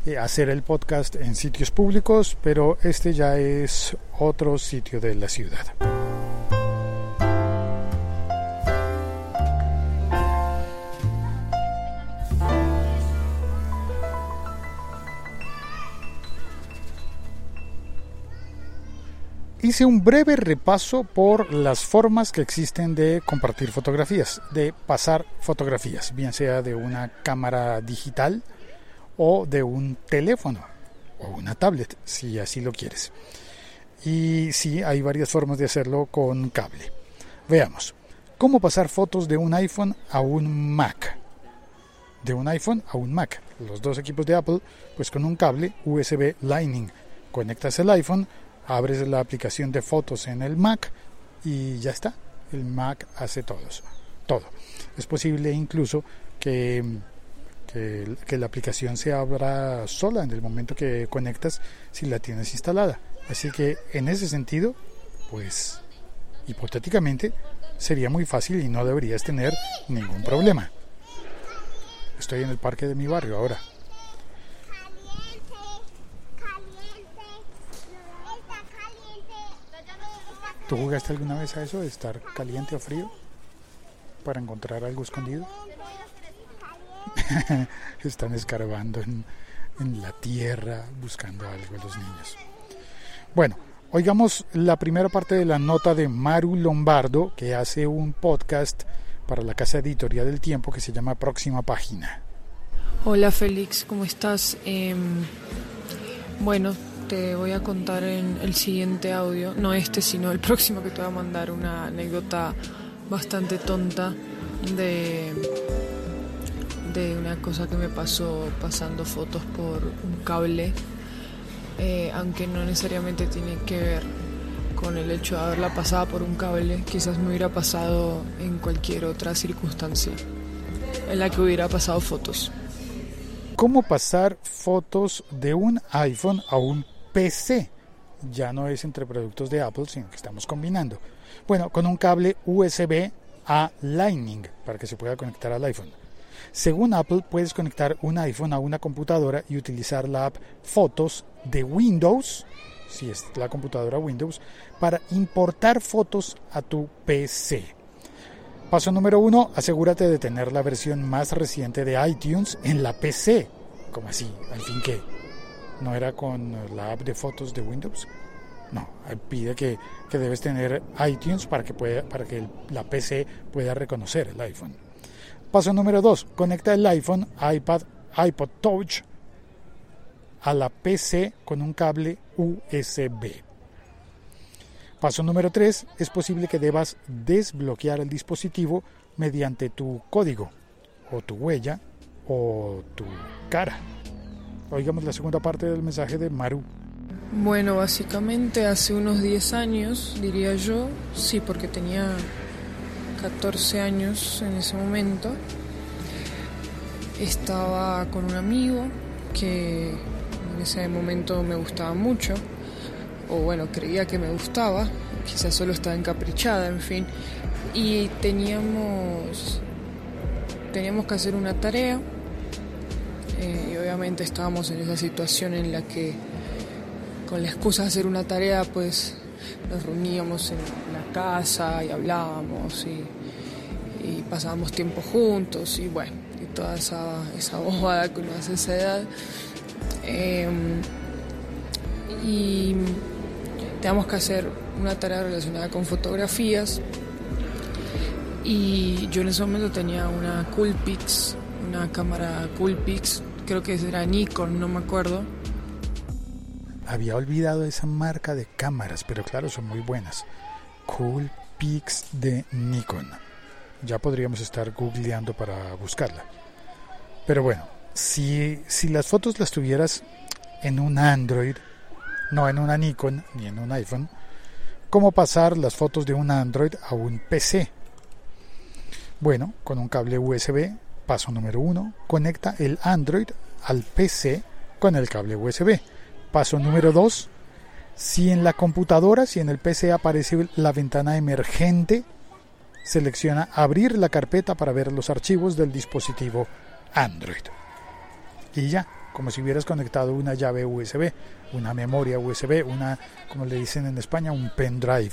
eh, 0.07 0.17
hacer 0.17 0.49
el 0.51 0.63
podcast 0.63 1.17
en 1.17 1.35
sitios 1.35 1.73
públicos, 1.73 2.39
pero 2.41 2.79
este 2.81 3.13
ya 3.13 3.37
es 3.37 3.97
otro 4.21 4.57
sitio 4.57 5.01
de 5.01 5.17
la 5.17 5.29
ciudad. 5.29 5.94
Hice 19.65 19.87
un 19.87 20.05
breve 20.05 20.37
repaso 20.37 21.05
por 21.05 21.55
las 21.55 21.87
formas 21.87 22.33
que 22.33 22.43
existen 22.43 22.95
de 22.95 23.23
compartir 23.25 23.71
fotografías, 23.71 24.43
de 24.51 24.75
pasar 24.75 25.25
fotografías, 25.41 26.15
bien 26.15 26.35
sea 26.35 26.61
de 26.61 26.75
una 26.75 27.09
cámara 27.23 27.81
digital 27.81 28.43
o 29.17 29.47
de 29.47 29.63
un 29.63 29.97
teléfono 30.07 30.63
o 31.19 31.29
una 31.29 31.55
tablet, 31.55 31.97
si 32.05 32.39
así 32.39 32.61
lo 32.61 32.73
quieres. 32.73 33.11
Y 34.05 34.53
sí, 34.53 34.83
hay 34.83 35.01
varias 35.01 35.31
formas 35.31 35.57
de 35.57 35.65
hacerlo 35.65 36.09
con 36.11 36.51
cable. 36.51 36.93
Veamos, 37.49 37.95
¿cómo 38.37 38.61
pasar 38.61 38.91
fotos 38.91 39.27
de 39.27 39.39
un 39.39 39.55
iPhone 39.55 39.97
a 40.11 40.21
un 40.21 40.75
Mac? 40.77 41.17
De 42.23 42.35
un 42.35 42.49
iPhone 42.49 42.83
a 42.87 42.99
un 42.99 43.15
Mac. 43.15 43.41
Los 43.67 43.81
dos 43.81 43.97
equipos 43.97 44.27
de 44.27 44.35
Apple, 44.35 44.61
pues 44.95 45.11
con 45.11 45.25
un 45.25 45.37
cable 45.37 45.73
USB 45.87 46.35
Lightning. 46.43 46.91
Conectas 47.33 47.79
el 47.79 47.89
iPhone 47.89 48.29
abres 48.67 49.07
la 49.07 49.21
aplicación 49.21 49.73
de 49.73 49.83
fotos 49.83 50.27
en 50.27 50.43
el 50.43 50.57
Mac 50.57 50.91
y 51.45 51.79
ya 51.79 51.91
está. 51.91 52.15
El 52.53 52.65
Mac 52.65 53.07
hace 53.17 53.43
todo. 53.43 53.59
todo. 54.27 54.45
Es 54.97 55.07
posible 55.07 55.51
incluso 55.51 56.05
que, 56.39 56.85
que, 57.73 58.17
que, 58.27 58.39
la 58.39 58.47
aplicación 58.47 58.97
se 58.97 59.13
abra 59.13 59.87
sola 59.87 60.23
en 60.25 60.31
el 60.31 60.43
momento 60.43 60.75
que 60.75 61.07
conectas 61.09 61.61
si 61.91 62.07
la 62.07 62.19
tienes 62.19 62.53
instalada. 62.53 63.01
Así 63.29 63.51
que 63.51 63.77
en 63.93 64.09
ese 64.09 64.29
sentido, 64.29 64.75
pues 65.31 65.81
hipotéticamente 66.47 67.33
sería 67.79 68.11
muy 68.11 68.25
fácil 68.25 68.61
y 68.61 68.69
no 68.69 68.85
deberías 68.85 69.23
tener 69.23 69.55
ningún 69.89 70.23
problema. 70.23 70.71
Estoy 72.19 72.43
en 72.43 72.51
el 72.51 72.59
parque 72.59 72.87
de 72.87 72.95
mi 72.95 73.07
barrio 73.07 73.37
ahora. 73.37 73.59
¿Tú 80.69 80.77
jugaste 80.77 81.13
alguna 81.13 81.39
vez 81.39 81.57
a 81.57 81.63
eso 81.63 81.81
de 81.81 81.87
estar 81.87 82.21
caliente 82.35 82.75
o 82.77 82.79
frío 82.79 83.11
para 84.25 84.41
encontrar 84.41 84.85
algo 84.85 85.03
escondido? 85.03 85.47
Están 88.03 88.35
escarbando 88.35 89.01
en, 89.03 89.25
en, 89.79 90.01
la 90.01 90.13
tierra 90.13 90.85
buscando 91.01 91.47
algo 91.47 91.77
los 91.77 91.97
niños. 91.99 92.37
Bueno, 93.35 93.57
oigamos 93.93 94.47
la 94.55 94.77
primera 94.79 95.11
parte 95.11 95.35
de 95.35 95.45
la 95.45 95.59
nota 95.59 95.95
de 95.95 96.09
Maru 96.09 96.57
Lombardo, 96.57 97.35
que 97.37 97.55
hace 97.55 97.87
un 97.87 98.15
podcast 98.15 98.85
para 99.27 99.43
la 99.43 99.55
casa 99.55 99.79
editorial 99.79 100.27
del 100.27 100.41
tiempo 100.41 100.73
que 100.73 100.81
se 100.81 100.93
llama 100.93 101.15
Próxima 101.15 101.61
Página. 101.61 102.23
Hola 103.05 103.31
Félix, 103.31 103.85
¿cómo 103.85 104.05
estás? 104.05 104.57
Eh, 104.65 104.95
bueno, 106.41 106.75
te 107.09 107.35
voy 107.35 107.53
a 107.53 107.61
contar 107.63 108.03
en 108.03 108.39
el 108.43 108.55
siguiente 108.55 109.13
audio, 109.13 109.55
no 109.57 109.73
este, 109.73 110.01
sino 110.01 110.33
el 110.33 110.39
próximo 110.39 110.83
que 110.83 110.91
te 110.91 111.01
voy 111.03 111.11
a 111.11 111.15
mandar, 111.15 111.51
una 111.51 111.87
anécdota 111.87 112.55
bastante 113.11 113.59
tonta 113.59 114.15
de, 114.77 115.33
de 116.93 117.17
una 117.17 117.37
cosa 117.37 117.69
que 117.69 117.77
me 117.77 117.89
pasó 117.89 118.49
pasando 118.61 119.05
fotos 119.05 119.43
por 119.57 119.83
un 119.85 120.25
cable, 120.25 120.73
eh, 121.79 122.11
aunque 122.15 122.47
no 122.47 122.65
necesariamente 122.65 123.27
tiene 123.27 123.57
que 123.67 123.79
ver 123.79 124.03
con 124.75 124.97
el 124.97 125.11
hecho 125.11 125.37
de 125.37 125.43
haberla 125.43 125.75
pasado 125.75 126.07
por 126.07 126.23
un 126.23 126.35
cable, 126.35 126.83
quizás 126.91 127.19
me 127.19 127.29
hubiera 127.29 127.49
pasado 127.49 128.23
en 128.41 128.59
cualquier 128.59 129.05
otra 129.05 129.35
circunstancia 129.35 130.13
en 131.11 131.19
la 131.19 131.31
que 131.31 131.41
hubiera 131.41 131.69
pasado 131.69 132.01
fotos. 132.01 132.51
¿Cómo 133.57 133.83
pasar 133.83 134.37
fotos 134.43 135.23
de 135.31 135.55
un 135.55 135.81
iPhone 135.93 136.43
a 136.49 136.57
un 136.57 136.85
PC. 137.15 137.71
Ya 138.31 138.53
no 138.53 138.69
es 138.69 138.85
entre 138.85 139.07
productos 139.07 139.49
de 139.49 139.63
Apple, 139.63 139.87
sino 139.87 140.11
que 140.11 140.17
estamos 140.17 140.47
combinando. 140.47 140.99
Bueno, 141.47 141.71
con 141.71 141.87
un 141.87 141.97
cable 141.97 142.37
USB 142.45 143.11
a 143.47 143.71
Lightning 143.83 144.47
para 144.67 144.79
que 144.79 144.87
se 144.87 144.97
pueda 144.97 145.17
conectar 145.17 145.53
al 145.53 145.65
iPhone. 145.65 145.91
Según 146.53 146.93
Apple, 146.93 147.25
puedes 147.31 147.55
conectar 147.55 147.97
un 148.03 148.19
iPhone 148.19 148.53
a 148.53 148.59
una 148.59 148.79
computadora 148.79 149.45
y 149.49 149.57
utilizar 149.57 150.09
la 150.09 150.27
app 150.27 150.37
Fotos 150.63 151.25
de 151.45 151.63
Windows, 151.63 152.47
si 152.89 153.11
es 153.11 153.25
la 153.37 153.49
computadora 153.49 153.99
Windows, 153.99 154.41
para 154.81 155.01
importar 155.11 155.81
fotos 155.81 156.37
a 156.53 156.63
tu 156.63 156.89
PC. 157.05 157.65
Paso 158.71 158.91
número 158.91 159.21
uno, 159.21 159.51
asegúrate 159.55 160.09
de 160.09 160.19
tener 160.19 160.53
la 160.53 160.63
versión 160.63 161.09
más 161.09 161.33
reciente 161.33 161.85
de 161.85 162.09
iTunes 162.09 162.59
en 162.65 162.83
la 162.83 162.93
PC. 162.93 163.49
como 163.93 164.09
así? 164.09 164.33
¿Al 164.53 164.61
fin 164.61 164.83
qué? 164.85 165.14
¿No 165.81 165.95
era 165.95 166.13
con 166.13 166.55
la 166.75 166.93
app 166.93 167.01
de 167.03 167.15
fotos 167.15 167.53
de 167.53 167.61
Windows? 167.61 168.07
No, 168.73 168.89
pide 169.29 169.55
que, 169.55 169.79
que 170.11 170.19
debes 170.19 170.41
tener 170.41 170.83
iTunes 171.07 171.47
para 171.47 171.63
que, 171.63 171.75
pueda, 171.75 172.03
para 172.03 172.25
que 172.25 172.47
la 172.71 172.85
PC 172.85 173.27
pueda 173.53 173.75
reconocer 173.75 174.29
el 174.29 174.41
iPhone. 174.41 174.75
Paso 175.51 175.73
número 175.73 176.03
2. 176.03 176.27
Conecta 176.35 176.75
el 176.75 176.85
iPhone, 176.87 177.29
iPad, 177.41 177.83
iPod 178.17 178.49
Touch 178.61 179.03
a 180.43 180.53
la 180.53 180.69
PC 180.69 181.33
con 181.45 181.63
un 181.63 181.73
cable 181.73 182.19
USB. 182.37 183.43
Paso 185.01 185.23
número 185.23 185.51
3. 185.51 185.87
Es 185.99 186.11
posible 186.11 186.49
que 186.49 186.59
debas 186.59 186.97
desbloquear 187.07 188.01
el 188.01 188.09
dispositivo 188.09 188.83
mediante 189.17 189.71
tu 189.71 190.03
código 190.11 190.51
o 191.13 191.21
tu 191.21 191.35
huella 191.37 191.81
o 192.27 192.83
tu 192.95 193.05
cara. 193.49 193.79
Oigamos 194.71 195.05
la 195.05 195.13
segunda 195.13 195.41
parte 195.41 195.67
del 195.67 195.83
mensaje 195.83 196.17
de 196.17 196.31
Maru. 196.31 196.63
Bueno, 197.33 197.77
básicamente 197.77 198.67
hace 198.67 198.95
unos 198.95 199.21
10 199.21 199.53
años, 199.53 200.17
diría 200.23 200.55
yo, 200.55 200.89
sí, 201.15 201.41
porque 201.41 201.69
tenía 201.69 202.09
14 203.21 203.81
años 203.81 204.43
en 204.43 204.55
ese 204.55 204.77
momento, 204.77 205.31
estaba 207.21 208.07
con 208.07 208.25
un 208.25 208.35
amigo 208.35 208.87
que 209.39 209.91
en 209.91 210.63
ese 210.63 210.89
momento 210.89 211.43
me 211.43 211.57
gustaba 211.57 211.93
mucho, 211.93 212.35
o 213.29 213.37
bueno, 213.39 213.69
creía 213.71 214.07
que 214.07 214.19
me 214.19 214.31
gustaba, 214.31 214.89
quizás 215.27 215.55
solo 215.55 215.73
estaba 215.73 215.95
encaprichada, 215.97 216.69
en 216.69 216.81
fin, 216.81 217.07
y 217.75 218.09
teníamos, 218.23 219.61
teníamos 220.73 221.07
que 221.07 221.15
hacer 221.15 221.35
una 221.35 221.53
tarea 221.55 222.01
eh, 223.41 223.73
y 223.73 223.77
obviamente 223.77 224.25
estábamos 224.25 224.71
en 224.71 224.81
esa 224.81 224.97
situación 224.97 225.55
en 225.55 225.73
la 225.73 225.83
que 225.83 226.15
con 227.29 227.43
la 227.43 227.49
excusa 227.49 227.83
de 227.83 227.89
hacer 227.89 228.07
una 228.07 228.25
tarea 228.25 228.65
pues 228.65 229.15
nos 229.71 229.83
reuníamos 229.83 230.51
en 230.51 230.59
la 230.93 231.13
casa 231.13 231.85
y 231.85 231.91
hablábamos 231.91 232.87
y, 232.87 233.05
pasábamos 234.31 234.73
tiempo 234.73 235.01
juntos 235.01 235.79
y 235.79 235.87
bueno, 235.87 236.13
y 236.43 236.47
toda 236.55 236.75
esa, 236.75 237.23
esa 237.39 237.59
bobada 237.61 238.13
que 238.13 238.21
uno 238.21 238.31
hace 238.39 238.55
esa 238.55 238.77
edad. 238.77 239.03
Em, 240.03 240.81
y 242.27 242.75
teníamos 243.81 244.07
que 244.07 244.17
hacer 244.17 244.49
una 244.81 244.99
tarea 244.99 245.23
relacionada 245.23 245.69
con 245.69 245.85
fotografías 245.85 246.81
Y 248.45 249.09
yo 249.11 249.23
en 249.23 249.29
ese 249.29 249.43
momento 249.43 249.71
tenía 249.71 250.09
una 250.09 250.47
Coolpix, 250.55 251.37
una 251.77 251.91
cámara 251.91 252.49
Coolpix, 252.57 253.23
creo 253.47 253.63
que 253.63 253.75
era 253.75 254.07
Nikon, 254.07 254.61
no 254.61 254.69
me 254.69 254.79
acuerdo. 254.79 255.23
Había 256.87 257.17
olvidado 257.17 257.65
esa 257.65 257.87
marca 257.87 258.35
de 258.35 258.47
cámaras, 258.47 259.05
pero 259.05 259.25
claro, 259.25 259.49
son 259.49 259.67
muy 259.67 259.81
buenas. 259.81 260.25
Coolpix 260.87 262.07
de 262.13 262.45
Nikon. 262.53 263.09
Ya 263.83 263.99
podríamos 263.99 264.41
estar 264.41 264.71
googleando 264.73 265.35
para 265.35 265.75
buscarla. 265.75 266.25
Pero 267.27 267.43
bueno, 267.43 267.67
si, 267.93 268.63
si 268.67 268.89
las 268.89 269.07
fotos 269.07 269.41
las 269.41 269.51
tuvieras 269.51 270.03
en 270.63 270.79
un 270.79 270.99
Android, 270.99 271.57
no 272.31 272.49
en 272.49 272.59
una 272.59 272.79
Nikon 272.79 273.25
ni 273.35 273.47
en 273.47 273.59
un 273.59 273.73
iPhone, 273.73 274.09
¿cómo 274.91 275.13
pasar 275.13 275.59
las 275.59 275.75
fotos 275.75 276.07
de 276.07 276.15
un 276.15 276.31
Android 276.31 276.75
a 276.89 276.95
un 276.95 277.19
PC? 277.19 277.71
Bueno, 279.21 279.55
con 279.65 279.79
un 279.79 279.89
cable 279.89 280.19
USB, 280.19 280.77
paso 281.07 281.31
número 281.33 281.61
uno, 281.61 281.93
conecta 282.07 282.55
el 282.59 282.79
Android 282.83 283.29
al 283.65 283.83
PC 283.83 284.43
con 284.79 284.97
el 284.97 285.09
cable 285.09 285.37
USB. 285.37 285.81
Paso 286.33 286.59
número 286.59 286.93
dos, 286.93 287.29
si 287.95 288.31
en 288.31 288.45
la 288.45 288.53
computadora, 288.53 289.27
si 289.27 289.41
en 289.41 289.49
el 289.49 289.59
PC 289.59 289.93
aparece 289.93 290.49
la 290.57 290.73
ventana 290.73 291.17
emergente, 291.17 292.05
selecciona 292.85 293.49
abrir 293.53 293.97
la 293.97 294.09
carpeta 294.09 294.55
para 294.55 294.73
ver 294.73 294.93
los 294.93 295.11
archivos 295.11 295.57
del 295.57 295.73
dispositivo 295.73 296.47
Android. 296.93 297.45
Y 298.55 298.69
ya, 298.69 298.87
como 299.13 299.31
si 299.31 299.43
hubieras 299.43 299.65
conectado 299.65 300.13
una 300.13 300.35
llave 300.35 300.65
USB, 300.65 301.13
una 301.53 301.73
memoria 301.73 302.19
USB, 302.19 302.65
una, 302.67 302.99
como 303.29 303.47
le 303.47 303.57
dicen 303.57 303.87
en 303.87 303.99
España, 303.99 304.33
un 304.33 304.51
pendrive. 304.55 305.13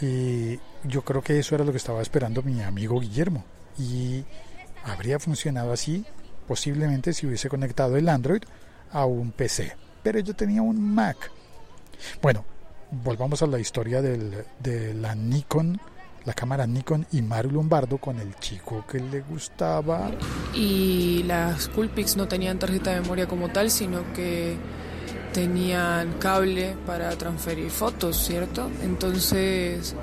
Y 0.00 0.58
yo 0.84 1.02
creo 1.02 1.22
que 1.22 1.38
eso 1.38 1.54
era 1.54 1.64
lo 1.64 1.70
que 1.70 1.78
estaba 1.78 2.02
esperando 2.02 2.42
mi 2.42 2.62
amigo 2.62 2.98
Guillermo. 3.00 3.44
Y 3.78 4.24
habría 4.84 5.18
funcionado 5.18 5.72
así 5.72 6.04
posiblemente 6.46 7.12
si 7.12 7.26
hubiese 7.26 7.48
conectado 7.48 7.96
el 7.96 8.08
Android 8.08 8.42
a 8.92 9.06
un 9.06 9.32
PC. 9.32 9.76
Pero 10.02 10.18
yo 10.20 10.34
tenía 10.34 10.62
un 10.62 10.94
Mac. 10.94 11.30
Bueno, 12.20 12.44
volvamos 12.90 13.42
a 13.42 13.46
la 13.46 13.58
historia 13.58 14.02
del, 14.02 14.44
de 14.60 14.94
la 14.94 15.14
Nikon, 15.14 15.80
la 16.24 16.34
cámara 16.34 16.66
Nikon 16.66 17.06
y 17.12 17.22
Mario 17.22 17.52
Lombardo 17.52 17.98
con 17.98 18.18
el 18.20 18.34
chico 18.36 18.84
que 18.86 19.00
le 19.00 19.20
gustaba. 19.22 20.10
Y 20.54 21.22
las 21.24 21.68
Coolpix 21.68 22.16
no 22.16 22.28
tenían 22.28 22.58
tarjeta 22.58 22.92
de 22.92 23.00
memoria 23.00 23.26
como 23.26 23.48
tal, 23.48 23.70
sino 23.70 24.12
que 24.12 24.56
tenían 25.32 26.12
cable 26.18 26.76
para 26.86 27.10
transferir 27.10 27.70
fotos, 27.70 28.16
¿cierto? 28.24 28.70
Entonces, 28.82 29.96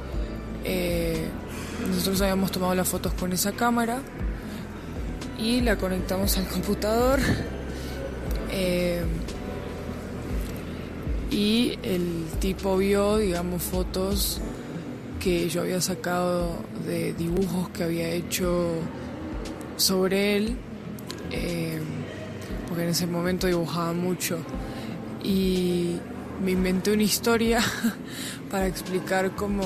eh, 0.65 1.27
nosotros 1.88 2.21
habíamos 2.21 2.51
tomado 2.51 2.75
las 2.75 2.88
fotos 2.88 3.13
con 3.13 3.31
esa 3.31 3.53
cámara 3.53 4.01
y 5.41 5.62
la 5.62 5.75
conectamos 5.75 6.38
al 6.38 6.48
computador. 6.48 7.19
Eh, 8.51 9.01
y 11.31 11.79
el 11.83 12.25
tipo 12.39 12.77
vio, 12.77 13.17
digamos, 13.17 13.63
fotos 13.63 14.39
que 15.19 15.50
yo 15.50 15.62
había 15.62 15.81
sacado 15.81 16.57
de 16.86 17.13
dibujos 17.13 17.69
que 17.69 17.83
había 17.83 18.10
hecho 18.10 18.74
sobre 19.77 20.38
él, 20.38 20.57
eh, 21.31 21.79
porque 22.67 22.83
en 22.83 22.89
ese 22.89 23.07
momento 23.07 23.48
dibujaba 23.48 23.93
mucho 23.93 24.39
y 25.24 25.98
me 26.43 26.51
inventé 26.51 26.91
una 26.91 27.03
historia 27.03 27.62
para 28.51 28.67
explicar 28.67 29.31
cómo 29.36 29.63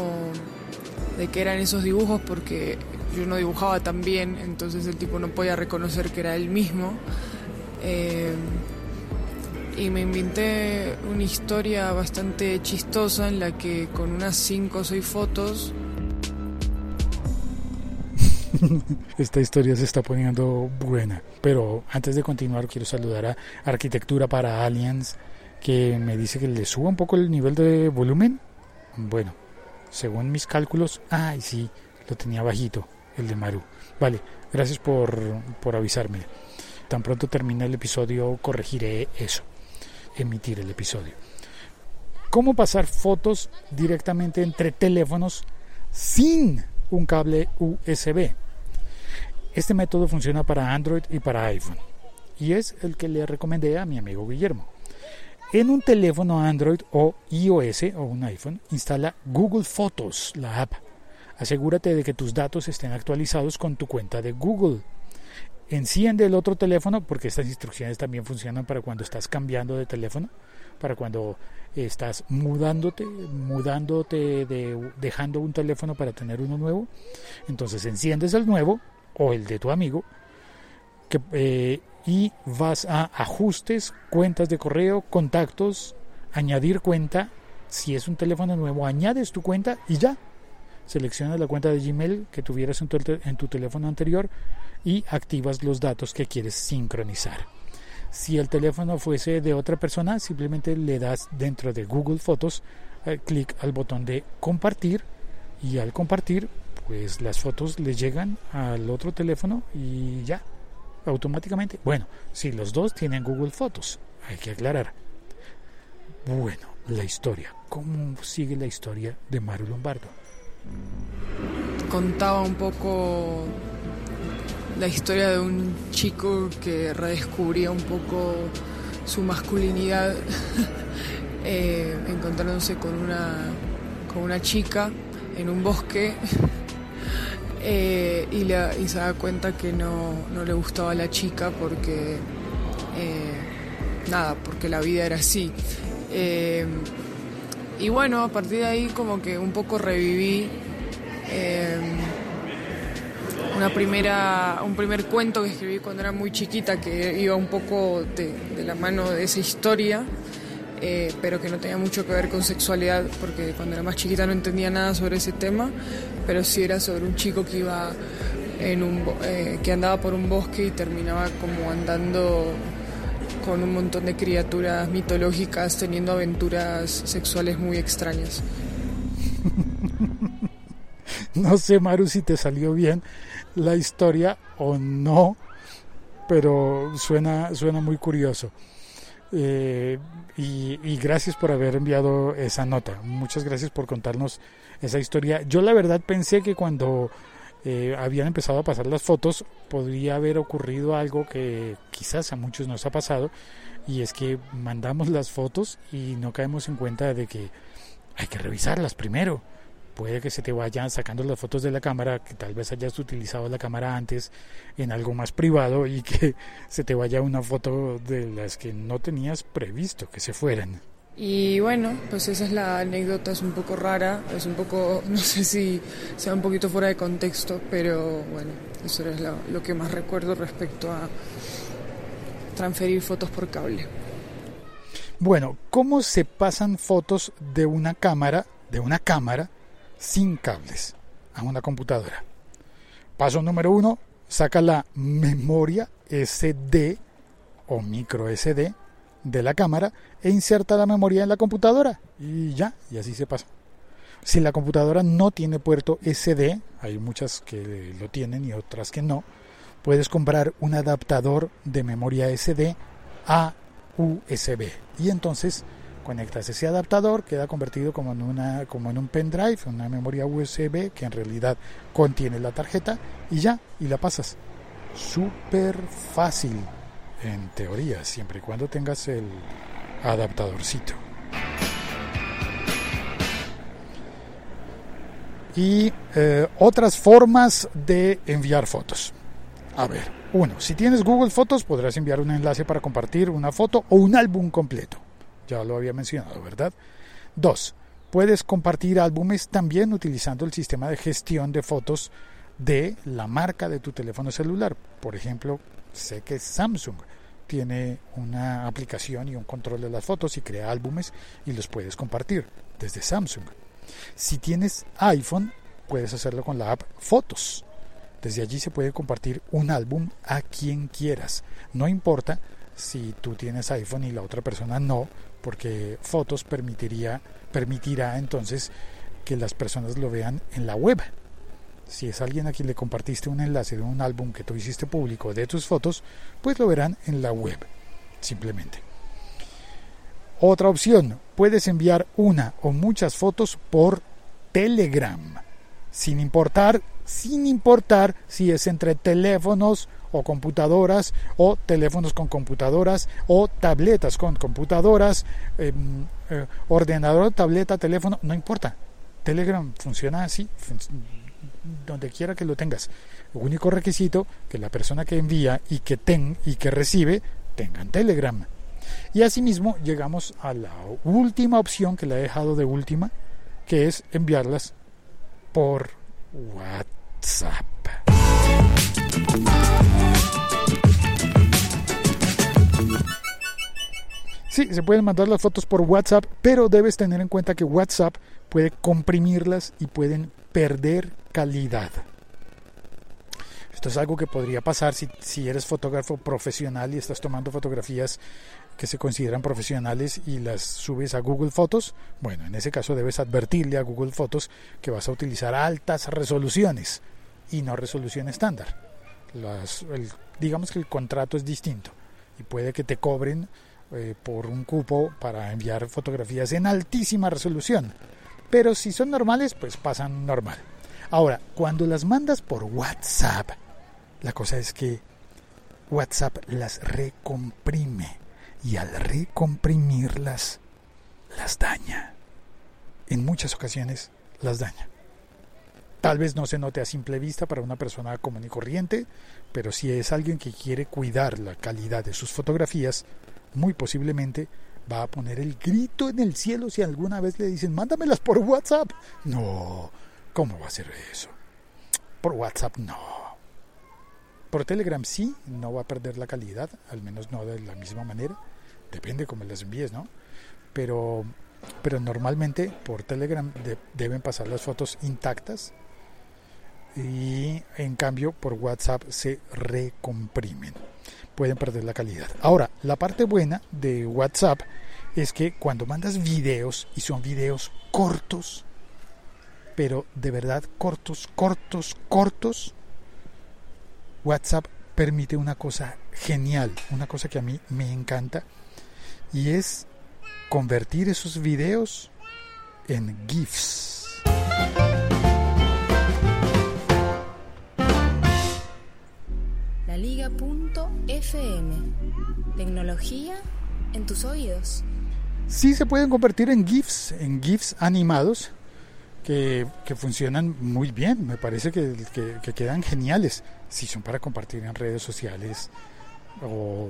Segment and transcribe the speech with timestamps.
[1.17, 2.77] de qué eran esos dibujos porque
[3.15, 6.93] yo no dibujaba tan bien, entonces el tipo no podía reconocer que era él mismo.
[7.84, 8.33] Eh,
[9.77, 15.05] y me inventé una historia bastante chistosa en la que con unas 5 o 6
[15.05, 15.74] fotos...
[19.18, 23.35] Esta historia se está poniendo buena, pero antes de continuar quiero saludar a
[23.66, 25.18] Arquitectura para Aliens
[25.61, 28.40] que me dice que le suba un poco el nivel de volumen.
[28.96, 29.33] Bueno,
[29.90, 31.70] según mis cálculos, ay sí,
[32.07, 32.87] lo tenía bajito,
[33.18, 33.62] el de Maru.
[34.00, 34.20] Vale,
[34.51, 36.20] gracias por, por avisarme.
[36.88, 39.44] Tan pronto termine el episodio corregiré eso,
[40.18, 41.14] emitir el episodio.
[42.30, 45.44] ¿Cómo pasar fotos directamente entre teléfonos
[45.92, 48.32] sin un cable USB?
[49.54, 51.78] Este método funciona para Android y para iPhone
[52.40, 54.68] y es el que le recomendé a mi amigo Guillermo.
[55.54, 60.74] En un teléfono Android o iOS o un iPhone, instala Google Fotos, la app.
[61.37, 64.81] Asegúrate de que tus datos estén actualizados con tu cuenta de Google.
[65.69, 70.29] Enciende el otro teléfono porque estas instrucciones también funcionan para cuando estás cambiando de teléfono,
[70.79, 71.37] para cuando
[71.75, 76.87] estás mudándote, mudándote de, dejando un teléfono para tener uno nuevo.
[77.48, 78.79] Entonces enciendes el nuevo
[79.15, 80.03] o el de tu amigo
[81.09, 85.95] que, eh, y vas a ajustes, cuentas de correo, contactos,
[86.33, 87.29] añadir cuenta.
[87.67, 90.15] Si es un teléfono nuevo, añades tu cuenta y ya.
[90.85, 94.29] Seleccionas la cuenta de Gmail que tuvieras en tu, en tu teléfono anterior
[94.83, 97.48] y activas los datos que quieres sincronizar.
[98.11, 102.63] Si el teléfono fuese de otra persona, simplemente le das dentro de Google Fotos
[103.05, 105.03] eh, clic al botón de compartir
[105.61, 106.48] y al compartir
[106.87, 110.41] pues las fotos le llegan al otro teléfono y ya
[111.05, 111.79] automáticamente.
[111.83, 114.93] Bueno, si los dos tienen Google Fotos, hay que aclarar.
[116.25, 117.53] Bueno, la historia.
[117.69, 120.07] ¿Cómo sigue la historia de Mario Lombardo?
[121.90, 123.46] Contaba un poco
[124.80, 128.36] la historia de un chico que redescubría un poco
[129.06, 130.14] su masculinidad
[131.46, 133.51] eh, encontrándose con una,
[134.14, 134.90] con una chica
[135.38, 136.14] en un bosque
[137.62, 142.18] eh, y, se da cuenta que no, no, le gustaba a la chica porque,
[142.98, 145.51] eh, nada, porque la vida era así.
[147.79, 150.50] Y bueno, a partir de ahí como que un poco reviví
[153.55, 158.03] una primera, un primer cuento que escribí cuando era muy chiquita que iba un poco
[158.16, 160.05] de, de la mano de esa historia.
[160.81, 164.25] Eh, pero que no tenía mucho que ver con sexualidad, porque cuando era más chiquita
[164.27, 165.72] no entendía nada sobre ese tema,
[166.27, 167.92] pero sí era sobre un chico que iba
[168.59, 172.53] en un eh, que andaba por un bosque y terminaba como andando
[173.46, 178.44] con un montón de criaturas mitológicas teniendo aventuras sexuales muy extrañas.
[181.36, 183.03] No sé, Maru, si te salió bien
[183.55, 185.36] la historia o no,
[186.29, 188.51] pero suena, suena muy curioso.
[189.31, 190.00] Eh,
[190.38, 193.00] y, gracias por haber enviado esa nota.
[193.03, 194.40] Muchas gracias por contarnos
[194.81, 195.42] esa historia.
[195.44, 197.12] Yo la verdad pensé que cuando
[197.66, 202.68] eh, habían empezado a pasar las fotos podría haber ocurrido algo que quizás a muchos
[202.68, 203.32] nos ha pasado
[203.88, 207.50] y es que mandamos las fotos y no caemos en cuenta de que
[208.16, 209.42] hay que revisarlas primero
[209.96, 213.00] puede que se te vayan sacando las fotos de la cámara, que tal vez hayas
[213.00, 214.32] utilizado la cámara antes
[214.78, 216.36] en algo más privado y que
[216.68, 220.82] se te vaya una foto de las que no tenías previsto que se fueran.
[221.18, 225.18] Y bueno, pues esa es la anécdota, es un poco rara, es un poco, no
[225.18, 225.82] sé si
[226.18, 228.51] sea un poquito fuera de contexto, pero bueno,
[228.84, 231.08] eso es lo, que más recuerdo respecto a
[232.56, 233.88] transferir fotos por cable.
[235.20, 239.50] Bueno, ¿cómo se pasan fotos de una cámara, de una cámara
[239.98, 240.96] sin cables
[241.34, 242.24] a una computadora.
[243.18, 243.98] Paso número uno,
[244.28, 246.98] saca la memoria SD
[247.68, 248.74] o micro SD
[249.25, 253.27] de la cámara e inserta la memoria en la computadora y ya, y así se
[253.27, 253.46] pasa.
[254.24, 259.01] Si la computadora no tiene puerto SD, hay muchas que lo tienen y otras que
[259.01, 259.24] no,
[259.83, 262.75] puedes comprar un adaptador de memoria SD
[263.27, 263.53] a
[263.98, 265.66] USB y entonces
[266.03, 270.92] conectas ese adaptador, queda convertido como en, una, como en un pendrive, una memoria USB
[270.92, 271.57] que en realidad
[271.94, 272.98] contiene la tarjeta
[273.31, 274.38] y ya, y la pasas.
[274.96, 275.75] Súper
[276.14, 276.57] fácil,
[277.25, 279.27] en teoría, siempre y cuando tengas el
[280.03, 280.94] adaptadorcito.
[285.55, 289.14] Y eh, otras formas de enviar fotos.
[289.77, 293.85] A ver, uno, si tienes Google Fotos podrás enviar un enlace para compartir una foto
[293.90, 295.05] o un álbum completo
[295.48, 296.74] ya lo había mencionado, ¿verdad?
[297.35, 297.75] Dos,
[298.09, 302.11] puedes compartir álbumes también utilizando el sistema de gestión de fotos
[302.57, 304.75] de la marca de tu teléfono celular.
[304.75, 305.59] Por ejemplo,
[305.94, 306.96] sé que Samsung
[307.48, 311.14] tiene una aplicación y un control de las fotos y crea álbumes
[311.46, 312.46] y los puedes compartir
[312.79, 313.46] desde Samsung.
[314.16, 315.53] Si tienes iPhone,
[315.88, 317.64] puedes hacerlo con la app Fotos.
[318.22, 321.44] Desde allí se puede compartir un álbum a quien quieras.
[321.74, 322.40] No importa
[322.75, 325.08] si tú tienes iPhone y la otra persona no,
[325.42, 328.72] porque fotos permitiría, permitirá entonces
[329.24, 331.01] que las personas lo vean en la web.
[331.87, 334.87] Si es alguien a quien le compartiste un enlace de un álbum que tú hiciste
[334.87, 336.03] público de tus fotos,
[336.41, 337.57] pues lo verán en la web,
[338.19, 338.79] simplemente.
[340.41, 344.01] Otra opción, puedes enviar una o muchas fotos por
[344.51, 345.35] Telegram,
[345.91, 353.48] sin importar, sin importar si es entre teléfonos o computadoras o teléfonos con computadoras o
[353.48, 355.25] tabletas con computadoras,
[355.57, 358.75] em, eh, ordenador, tableta, teléfono, no importa.
[359.24, 360.48] Telegram funciona así,
[361.86, 362.90] donde quiera que lo tengas.
[363.34, 367.22] Único requisito que la persona que envía y que ten y que recibe
[367.56, 368.46] tengan Telegram.
[369.14, 370.74] Y asimismo llegamos a la
[371.04, 373.12] última opción que la he dejado de última,
[373.66, 374.74] que es enviarlas
[375.51, 375.90] por
[376.34, 377.66] WhatsApp.
[384.50, 388.16] Sí, se pueden mandar las fotos por WhatsApp, pero debes tener en cuenta que WhatsApp
[388.48, 391.91] puede comprimirlas y pueden perder calidad.
[393.74, 398.21] Esto es algo que podría pasar si, si eres fotógrafo profesional y estás tomando fotografías
[398.77, 401.93] que se consideran profesionales y las subes a Google Fotos.
[402.21, 404.50] Bueno, en ese caso debes advertirle a Google Fotos
[404.81, 407.01] que vas a utilizar altas resoluciones
[407.51, 408.67] y no resolución estándar.
[410.39, 411.91] digamos que el contrato es distinto
[412.39, 413.50] y puede que te cobren
[413.91, 417.93] eh, por un cupo para enviar fotografías en altísima resolución.
[418.50, 420.75] Pero si son normales, pues pasan normal.
[421.11, 423.51] Ahora, cuando las mandas por WhatsApp,
[424.22, 425.00] la cosa es que
[425.91, 428.18] WhatsApp las recomprime
[428.63, 430.59] y al recomprimirlas
[431.37, 432.13] las daña.
[433.07, 434.09] En muchas ocasiones
[434.41, 434.87] las daña.
[436.01, 439.05] Tal vez no se note a simple vista para una persona común y corriente,
[439.51, 443.05] pero si es alguien que quiere cuidar la calidad de sus fotografías,
[443.55, 444.48] muy posiblemente
[444.91, 448.37] va a poner el grito en el cielo si alguna vez le dicen, mándamelas por
[448.37, 448.91] WhatsApp.
[449.24, 449.91] No,
[450.35, 451.29] ¿cómo va a ser eso?
[452.19, 452.98] Por WhatsApp no.
[454.50, 458.03] Por Telegram sí, no va a perder la calidad, al menos no de la misma
[458.03, 458.37] manera.
[458.91, 460.09] Depende cómo las envíes, ¿no?
[460.74, 461.24] Pero,
[461.81, 463.50] pero normalmente por Telegram
[463.93, 465.71] deben pasar las fotos intactas
[466.98, 470.74] y en cambio por WhatsApp se recomprimen
[471.35, 472.29] pueden perder la calidad.
[472.41, 474.61] Ahora, la parte buena de WhatsApp
[475.15, 478.65] es que cuando mandas videos y son videos cortos,
[479.75, 482.74] pero de verdad cortos, cortos, cortos,
[484.24, 488.44] WhatsApp permite una cosa genial, una cosa que a mí me encanta,
[489.33, 489.85] y es
[490.50, 492.09] convertir esos videos
[492.88, 494.22] en GIFs.
[499.88, 501.75] La Liga.fm.
[502.55, 503.35] Tecnología
[503.94, 504.83] en tus oídos.
[505.48, 508.51] Sí se pueden convertir en GIFs, en GIFs animados,
[509.25, 514.20] que, que funcionan muy bien, me parece que, que, que quedan geniales, si son para
[514.20, 515.70] compartir en redes sociales
[516.44, 516.90] o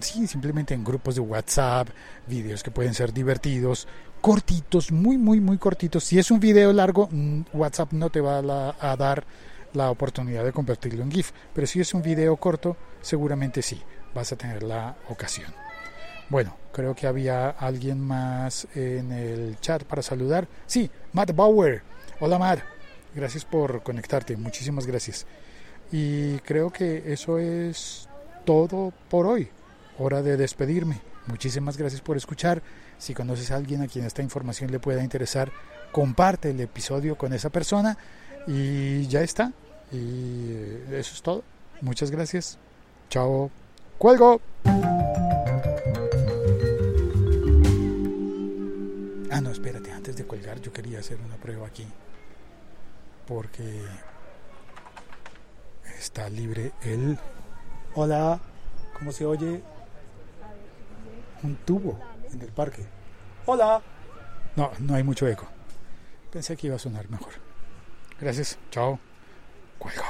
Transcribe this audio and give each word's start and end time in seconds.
sí, 0.00 0.26
simplemente 0.26 0.74
en 0.74 0.82
grupos 0.82 1.14
de 1.14 1.20
WhatsApp, 1.20 1.88
videos 2.26 2.62
que 2.62 2.70
pueden 2.70 2.94
ser 2.94 3.12
divertidos, 3.12 3.86
cortitos, 4.20 4.90
muy, 4.90 5.16
muy, 5.18 5.40
muy 5.40 5.58
cortitos. 5.58 6.02
Si 6.04 6.18
es 6.18 6.30
un 6.30 6.40
video 6.40 6.72
largo, 6.72 7.08
mm, 7.10 7.42
WhatsApp 7.52 7.92
no 7.92 8.10
te 8.10 8.20
va 8.20 8.38
a, 8.38 8.42
la- 8.42 8.76
a 8.80 8.96
dar 8.96 9.24
la 9.74 9.90
oportunidad 9.90 10.44
de 10.44 10.52
convertirlo 10.52 11.02
en 11.02 11.10
GIF, 11.10 11.32
pero 11.54 11.66
si 11.66 11.80
es 11.80 11.92
un 11.94 12.02
video 12.02 12.36
corto, 12.36 12.76
seguramente 13.02 13.60
sí, 13.62 13.80
vas 14.14 14.32
a 14.32 14.36
tener 14.36 14.62
la 14.62 14.96
ocasión. 15.10 15.52
Bueno, 16.28 16.56
creo 16.72 16.94
que 16.94 17.06
había 17.06 17.50
alguien 17.50 18.00
más 18.00 18.66
en 18.74 19.12
el 19.12 19.58
chat 19.60 19.84
para 19.84 20.02
saludar. 20.02 20.48
Sí, 20.66 20.90
Matt 21.12 21.34
Bauer. 21.34 21.82
Hola 22.18 22.38
Matt, 22.38 22.60
gracias 23.14 23.44
por 23.44 23.82
conectarte, 23.82 24.36
muchísimas 24.36 24.86
gracias. 24.86 25.26
Y 25.92 26.38
creo 26.40 26.72
que 26.72 27.12
eso 27.12 27.38
es 27.38 28.08
todo 28.44 28.92
por 29.08 29.26
hoy. 29.26 29.48
Hora 29.98 30.22
de 30.22 30.36
despedirme. 30.36 31.00
Muchísimas 31.26 31.76
gracias 31.76 32.00
por 32.00 32.16
escuchar. 32.16 32.62
Si 32.98 33.14
conoces 33.14 33.50
a 33.50 33.56
alguien 33.56 33.82
a 33.82 33.88
quien 33.88 34.04
esta 34.04 34.22
información 34.22 34.70
le 34.70 34.78
pueda 34.78 35.02
interesar, 35.02 35.52
comparte 35.92 36.50
el 36.50 36.60
episodio 36.60 37.16
con 37.16 37.32
esa 37.32 37.50
persona 37.50 37.96
y 38.46 39.06
ya 39.06 39.22
está. 39.22 39.52
Y 39.92 40.50
eh, 40.50 40.98
eso 40.98 41.14
es 41.14 41.22
todo. 41.22 41.42
Muchas 41.80 42.10
gracias. 42.10 42.58
Chao. 43.10 43.50
Cuelgo. 43.98 44.40
Ah, 49.36 49.40
no, 49.42 49.50
espérate, 49.50 49.92
antes 49.92 50.16
de 50.16 50.26
colgar 50.26 50.62
yo 50.62 50.72
quería 50.72 50.98
hacer 50.98 51.18
una 51.20 51.36
prueba 51.36 51.66
aquí. 51.66 51.86
Porque 53.26 53.82
está 55.98 56.30
libre 56.30 56.72
el... 56.80 57.18
Hola, 57.94 58.40
¿cómo 58.98 59.12
se 59.12 59.26
oye? 59.26 59.62
Un 61.42 61.54
tubo 61.66 62.00
en 62.32 62.40
el 62.40 62.48
parque. 62.48 62.86
Hola. 63.44 63.82
No, 64.56 64.70
no 64.78 64.94
hay 64.94 65.02
mucho 65.02 65.28
eco. 65.28 65.46
Pensé 66.32 66.56
que 66.56 66.68
iba 66.68 66.76
a 66.76 66.78
sonar 66.78 67.10
mejor. 67.10 67.34
Gracias, 68.18 68.58
chao. 68.70 68.98
Cuelgo. 69.78 70.02